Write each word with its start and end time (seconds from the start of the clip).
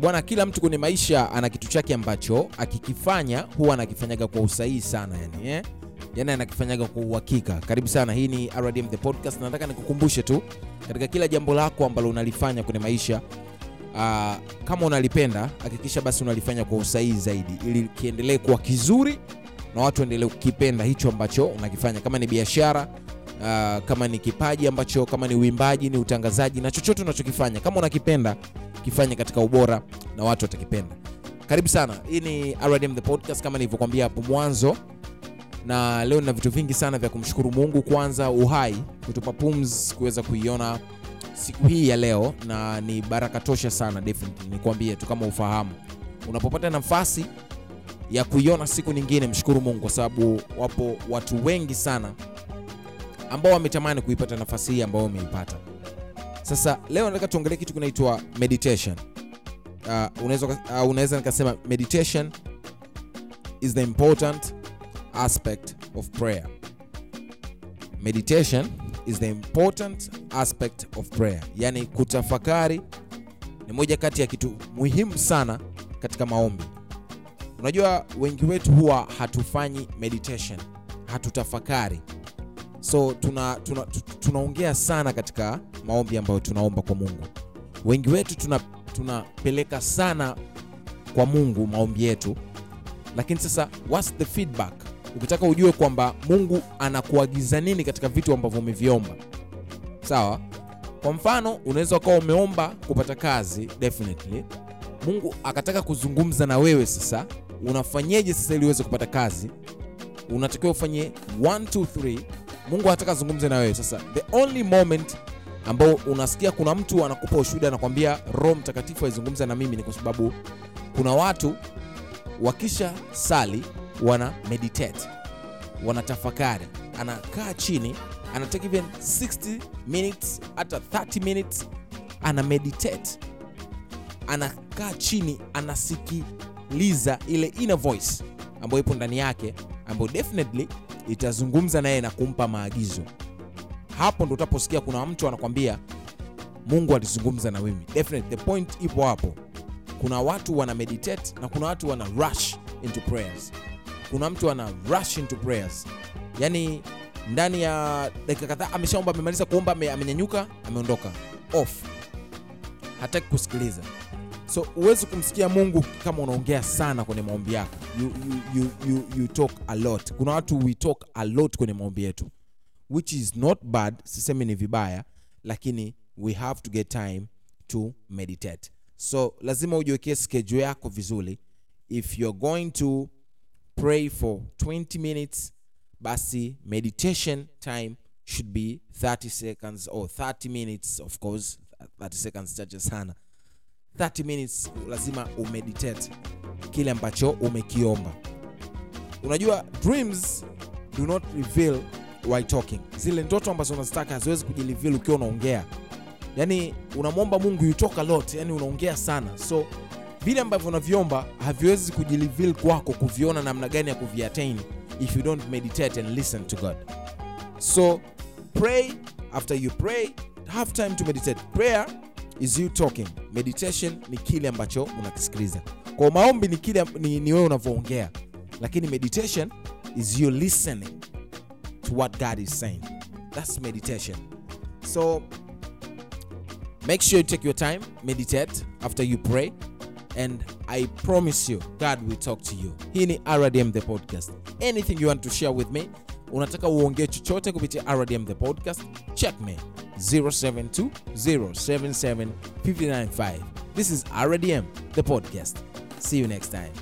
bwana 0.00 0.22
kila 0.22 0.46
mtu 0.46 0.60
kwenye 0.60 0.78
maisha 0.78 1.32
ana 1.32 1.48
kitu 1.48 1.68
chake 1.68 1.94
ambacho 1.94 2.48
akikifanya 2.58 3.44
huwa 3.56 3.74
anakifanyaga 3.74 4.26
kwa 4.26 4.40
usahihi 4.40 4.80
sana 4.80 5.14
yani, 5.18 5.48
eh? 5.48 5.62
yani 6.16 6.30
anakifanyaga 6.32 6.86
kwa 6.86 7.02
uhakika. 7.02 7.54
Karibu 7.54 7.88
sana 7.88 8.12
hii 8.12 8.28
ni 8.28 8.50
rdm 8.60 8.88
the 8.88 8.96
podcast. 8.96 9.40
Nataka 9.40 9.66
nikukumbushe 9.66 10.22
tu 10.22 10.42
katika 10.88 11.06
kila 11.06 11.28
jambo 11.28 11.54
lako 11.54 11.86
ambalo 11.86 12.08
unalifanya 12.08 12.62
kwenye 12.62 12.78
maisha 12.80 13.20
aa, 13.96 14.36
kama 14.64 14.86
unalipenda 14.86 15.50
hakikisha 15.62 16.00
basi 16.00 16.24
unalifanya 16.24 16.64
kwa 16.64 16.78
usahihi 16.78 17.18
zaidi 17.20 17.52
ili 17.66 17.82
kiendelee 17.88 18.38
kuwa 18.38 18.58
kizuri 18.58 19.18
na 19.74 19.82
watu 19.82 20.00
waendelee 20.00 20.26
kukipenda 20.26 20.84
hicho 20.84 21.08
ambacho 21.08 21.46
unakifanya. 21.46 22.00
Kama 22.00 22.18
ni 22.18 22.26
biashara 22.26 22.88
uh, 23.40 23.84
kama 23.84 24.08
ni 24.08 24.18
kipaji 24.18 24.66
ambacho 24.68 25.06
kama 25.06 25.28
ni 25.28 25.34
uimbaji 25.34 25.90
ni 25.90 25.98
utangazaji 25.98 26.60
na 26.60 26.70
chochote 26.70 27.02
unachokifanya 27.02 27.60
kama 27.60 27.76
unakipenda 27.76 28.36
kifanye 28.90 29.16
katika 29.16 29.40
ubora 29.40 29.82
na 30.16 30.24
watu 30.24 30.44
watakipenda. 30.44 30.96
Karibu 31.46 31.68
sana. 31.68 31.94
Hii 32.10 32.20
ni 32.20 32.54
rdm 32.54 32.94
the 32.94 33.00
podcast 33.00 33.42
kama 33.42 33.58
nilivyokwambia 33.58 34.04
hapo 34.04 34.22
mwanzo. 34.22 34.76
Na 35.66 36.04
leo 36.04 36.20
nina 36.20 36.32
vitu 36.32 36.50
vingi 36.50 36.74
sana 36.74 36.98
vya 36.98 37.08
kumshukuru 37.08 37.52
mungu. 37.52 37.82
Kwanza 37.82 38.30
uhai 38.30 38.76
kutupa 39.06 39.32
pumzi, 39.32 39.94
kuweza 39.94 40.22
kuiona 40.22 40.78
siku 41.34 41.66
hii 41.66 41.88
ya 41.88 41.96
leo 41.96 42.34
na 42.46 42.80
ni 42.80 43.02
baraka 43.02 43.40
tosha 43.40 43.70
sana 43.70 44.00
definitely. 44.00 44.48
Nikwambie 44.50 44.96
tu 44.96 45.06
kama 45.06 45.26
ufahamu. 45.26 45.70
Unapopata 46.28 46.70
nafasi 46.70 47.26
ya 48.10 48.24
kuiona 48.24 48.66
siku 48.66 48.92
nyingine 48.92 49.26
mshukuru 49.26 49.60
mungu 49.60 49.80
kwa 49.80 49.90
sababu 49.90 50.40
wapo 50.58 50.96
watu 51.08 51.44
wengi 51.44 51.74
sana 51.74 52.12
ambao 53.30 53.52
wametamani 53.52 54.02
kuipata 54.02 54.36
nafasi 54.36 54.72
hii 54.72 54.82
ambayo 54.82 55.04
umeipata 55.04 55.56
sasa 56.48 56.78
leo 56.88 57.06
nataka 57.06 57.28
tuongelee 57.28 57.56
kitu 57.56 57.74
kinaitwa 57.74 58.20
meditation. 58.38 58.96
Uh, 59.86 60.24
unaweza 60.24 61.16
uh, 61.16 61.16
nikasema 61.16 61.56
meditation 61.68 62.32
is 63.60 63.74
the 63.74 63.82
important 63.82 64.54
aspect 65.12 65.74
of 65.94 66.08
prayer. 66.08 66.46
Meditation 68.02 68.66
is 69.06 69.18
the 69.18 69.28
important 69.30 70.10
aspect 70.30 70.96
of 70.96 71.08
prayer. 71.08 71.40
Yani 71.56 71.86
kutafakari 71.86 72.80
ni 73.66 73.72
moja 73.72 73.96
kati 73.96 74.20
ya 74.20 74.26
kitu 74.26 74.56
muhimu 74.76 75.18
sana 75.18 75.58
katika 76.00 76.26
maombi. 76.26 76.64
Unajua 77.58 78.06
wengi 78.18 78.44
wetu 78.44 78.72
huwa 78.72 79.08
hatufanyi 79.18 79.88
meditation 79.98 80.58
hatutafakari 81.06 82.00
so 82.80 83.12
tunaongea 83.20 83.60
tuna, 83.64 83.86
tuna 84.20 84.74
sana 84.74 85.12
katika 85.12 85.60
maombi 85.86 86.18
ambayo 86.18 86.40
tunaomba 86.40 86.82
kwa 86.82 86.94
mungu. 86.96 87.26
Wengi 87.84 88.08
wetu 88.08 88.34
tunapeleka 88.92 89.70
tuna 89.76 89.80
sana 89.80 90.36
kwa 91.14 91.26
mungu 91.26 91.66
maombi 91.66 92.04
yetu. 92.04 92.36
Lakini 93.16 93.40
sasa 93.40 93.68
what's 93.90 94.14
the 94.18 94.24
feedback? 94.24 94.72
Ukitaka 95.16 95.46
ujue 95.46 95.72
kwamba 95.72 96.14
mungu 96.28 96.62
anakuagiza 96.78 97.60
nini 97.60 97.84
katika 97.84 98.08
vitu 98.08 98.32
ambavyo 98.32 98.58
umeviomba. 98.60 99.14
Sawa? 100.02 100.40
Kwa 101.02 101.12
mfano 101.12 101.54
unaweza 101.54 101.96
ukawa 101.96 102.18
umeomba 102.18 102.68
kupata 102.86 103.14
kazi 103.14 103.68
definitely. 103.80 104.44
Mungu 105.06 105.34
akataka 105.44 105.82
kuzungumza 105.82 106.46
na 106.46 106.58
wewe 106.58 106.86
sasa 106.86 107.26
unafanyeje 107.66 108.34
sasa 108.34 108.54
ili 108.54 108.64
uweze 108.64 108.84
kupata 108.84 109.06
kazi? 109.06 109.50
Unatakiwa 110.30 110.72
ufanye 110.72 111.12
1 111.40 111.58
2 111.58 111.84
3 111.84 112.18
mungu 112.70 112.88
anataka 112.88 113.12
azungumze 113.12 113.48
na 113.48 113.56
wewe. 113.58 113.74
Sasa 113.74 114.00
the 114.14 114.22
only 114.36 114.62
moment 114.62 115.16
ambao 115.66 115.94
unasikia 115.94 116.52
kuna 116.52 116.74
mtu 116.74 117.04
anakupa 117.04 117.36
ushuhuda 117.36 117.68
anakwambia 117.68 118.18
roho 118.32 118.54
mtakatifu 118.54 119.04
aizungumza 119.06 119.46
na 119.46 119.54
mimi 119.56 119.76
ni 119.76 119.82
kwa 119.82 119.92
sababu 119.92 120.32
kuna 120.96 121.12
watu 121.12 121.54
wakisha 122.42 122.92
sali 123.12 123.64
wana 124.02 124.32
meditate 124.50 125.00
wanatafakari 125.84 126.66
anakaa 127.00 127.54
chini 127.54 127.94
anatake 128.34 128.66
even 128.66 128.84
60 129.00 129.60
minutes 129.86 130.40
hata 130.56 130.78
30 130.78 131.24
minutes 131.24 131.66
ana 132.22 132.42
meditate 132.42 133.18
anakaa 134.26 134.92
chini 134.92 135.38
anasikiliza 135.54 137.18
ile 137.26 137.46
inner 137.46 137.76
voice 137.76 138.24
ambayo 138.62 138.80
ipo 138.80 138.94
ndani 138.94 139.18
yake 139.18 139.54
ambayo 139.86 140.10
definitely 140.10 140.68
itazungumza 141.08 141.82
naye 141.82 142.00
na 142.00 142.10
kumpa 142.10 142.48
maagizo. 142.48 143.02
Hapo 143.98 144.26
ndo 144.26 144.34
utaposikia 144.34 144.80
kuna 144.80 145.06
mtu 145.06 145.28
anakwambia 145.28 145.78
mungu 146.66 146.94
alizungumza 146.96 147.50
na 147.50 147.60
mimi. 147.60 147.84
Definitely 147.94 148.36
the 148.36 148.44
point 148.44 148.68
ipo 148.82 149.06
hapo. 149.06 149.34
Kuna 150.00 150.20
watu 150.20 150.58
wana 150.58 150.74
meditate 150.74 151.34
na 151.40 151.48
kuna 151.48 151.66
watu 151.66 151.88
wana 151.88 152.04
rush 152.18 152.56
into 152.82 153.00
prayers. 153.00 153.52
Kuna 154.10 154.30
mtu 154.30 154.50
ana 154.50 154.70
rush 154.90 155.18
into 155.18 155.36
prayers. 155.36 155.86
Yani 156.40 156.82
ndani 157.30 157.62
ya 157.62 158.10
dakika 158.26 158.46
kadhaa 158.46 158.68
ameshaomba 158.72 159.12
amemaliza 159.12 159.44
kuomba 159.44 159.72
amenyanyuka 159.72 160.46
ameondoka. 160.64 161.10
Off. 161.52 161.82
Hataki 163.00 163.26
kusikiliza 163.28 163.82
so 164.54 164.62
huwezi 164.62 165.06
kumsikia 165.06 165.48
mungu 165.48 165.84
kama 166.04 166.22
unaongea 166.22 166.62
sana 166.62 167.04
kwenye 167.04 167.22
maombi 167.22 167.52
yako. 167.54 167.76
You, 168.00 168.06
you, 168.06 168.62
you, 168.62 168.70
you, 168.88 169.04
you 169.20 169.28
talk 169.28 169.52
a 169.66 169.74
lot. 169.74 170.14
Kuna 170.14 170.32
watu 170.32 170.58
we 170.58 170.74
talk 170.74 171.06
a 171.14 171.24
lot 171.24 171.56
kwenye 171.58 171.72
maombi 171.72 172.02
yetu. 172.02 172.30
Which 172.90 173.12
is 173.12 173.36
not 173.36 173.64
bad 173.64 173.94
sisemi 174.04 174.44
ni 174.44 174.54
vibaya 174.54 175.04
lakini 175.44 175.94
we 176.16 176.32
have 176.32 176.60
to 176.60 176.70
get 176.70 176.88
time 176.88 177.22
to 177.66 177.92
meditate. 178.10 178.70
So 178.96 179.34
lazima 179.40 179.76
ujiwekee 179.78 180.14
schedule 180.14 180.62
yako 180.62 180.88
vizuri. 180.88 181.38
If 181.88 182.18
you're 182.18 182.38
going 182.38 182.70
to 182.70 183.08
pray 183.74 184.08
for 184.10 184.40
20 184.64 184.98
minutes 184.98 185.52
basi 186.00 186.56
meditation 186.64 187.46
time 187.60 187.96
should 188.24 188.50
be 188.52 188.80
30 189.00 189.28
seconds 189.30 189.88
or 189.92 190.08
30 190.08 190.48
minutes. 190.48 191.00
Of 191.00 191.18
course 191.18 191.58
30 192.00 192.14
seconds 192.14 192.54
chache 192.54 192.80
sana 192.80 193.14
30 193.98 194.24
minutes 194.24 194.70
lazima 194.88 195.28
umeditate 195.38 196.10
kile 196.70 196.90
ambacho 196.90 197.30
umekiomba. 197.30 198.10
Unajua 199.22 199.64
dreams 199.82 200.44
do 200.98 201.06
not 201.06 201.22
reveal 201.36 201.80
while 202.28 202.42
talking. 202.42 202.80
Zile 202.96 203.22
ndoto 203.22 203.50
ambazo 203.50 203.74
unazitaka 203.74 204.14
haziwezi 204.14 204.44
kujireveal 204.44 204.94
ukiwa 204.94 205.16
unaongea. 205.16 205.64
Yaani 206.36 206.74
unamwomba 206.96 207.38
mungu 207.38 207.64
you 207.64 207.74
lot. 208.02 208.38
Yani 208.38 208.52
unaongea 208.52 208.96
sana. 208.96 209.38
So 209.38 209.64
vile 210.24 210.40
ambavyo 210.40 210.68
unaviomba 210.68 211.24
haviwezi 211.44 211.92
kujireveal 211.92 212.54
kwako 212.54 212.92
kuviona 212.92 213.42
namna 213.42 213.68
gani 213.68 213.88
ya 213.88 213.94
kuviattain 213.94 214.60
if 215.00 215.16
you 215.16 215.22
don't 215.22 215.48
meditate 215.50 216.00
and 216.00 216.08
listen 216.18 216.44
to 216.46 216.56
god. 216.56 216.76
So 217.58 218.00
pray 218.54 218.90
after 219.32 219.56
you 219.62 219.70
pray. 219.70 220.08
Have 220.46 220.72
time 220.72 220.90
to 220.94 221.04
meditate. 221.04 221.40
Prayer 221.54 221.86
is 222.40 222.58
you 222.58 222.68
talking? 222.68 223.08
Meditation 223.32 223.96
ni 224.08 224.16
kile 224.16 224.48
ambacho 224.48 224.84
unakisikiliza. 224.98 225.62
Kwa 225.96 226.10
maombi 226.10 226.48
ni 226.48 226.56
kile 226.56 226.84
ni, 227.00 227.20
ni 227.20 227.32
wewe 227.32 227.46
unavyoongea. 227.46 228.10
Lakini 228.60 228.88
meditation 228.88 229.50
is 229.96 230.20
you 230.20 230.30
listening 230.30 231.00
to 231.82 231.94
what 231.94 232.18
god 232.18 232.38
is 232.38 232.60
saying. 232.60 232.80
That's 233.30 233.60
meditation. 233.60 234.16
So 234.92 235.22
make 236.86 237.02
sure 237.04 237.18
you 237.18 237.24
take 237.26 237.44
your 237.48 237.54
time 237.56 237.80
meditate 238.04 238.64
after 238.80 239.06
you 239.06 239.18
pray 239.18 239.52
and 240.16 240.44
i 240.68 240.86
promise 240.86 241.52
you 241.52 241.58
god 241.78 241.98
will 242.08 242.16
talk 242.18 242.42
to 242.42 242.54
you. 242.54 242.72
Hii 242.92 243.06
ni 243.06 243.20
rdm 243.36 243.72
the 243.72 243.80
podcast. 243.80 244.30
Anything 244.68 245.00
you 245.00 245.08
want 245.08 245.22
to 245.22 245.30
share 245.30 245.52
with 245.52 245.70
me 245.70 245.88
unataka 246.32 246.68
uongee 246.68 247.06
chochote 247.06 247.52
kupitia 247.52 247.82
rdm 247.94 248.24
the 248.26 248.34
podcast 248.34 248.80
check 249.14 249.40
me 249.40 249.56
072 249.98 250.90
this 253.74 253.90
is 253.90 254.04
rdm 254.04 254.64
the 254.94 255.02
podcast. 255.02 255.62
See 256.00 256.18
you 256.18 256.26
next 256.28 256.48
time 256.48 256.72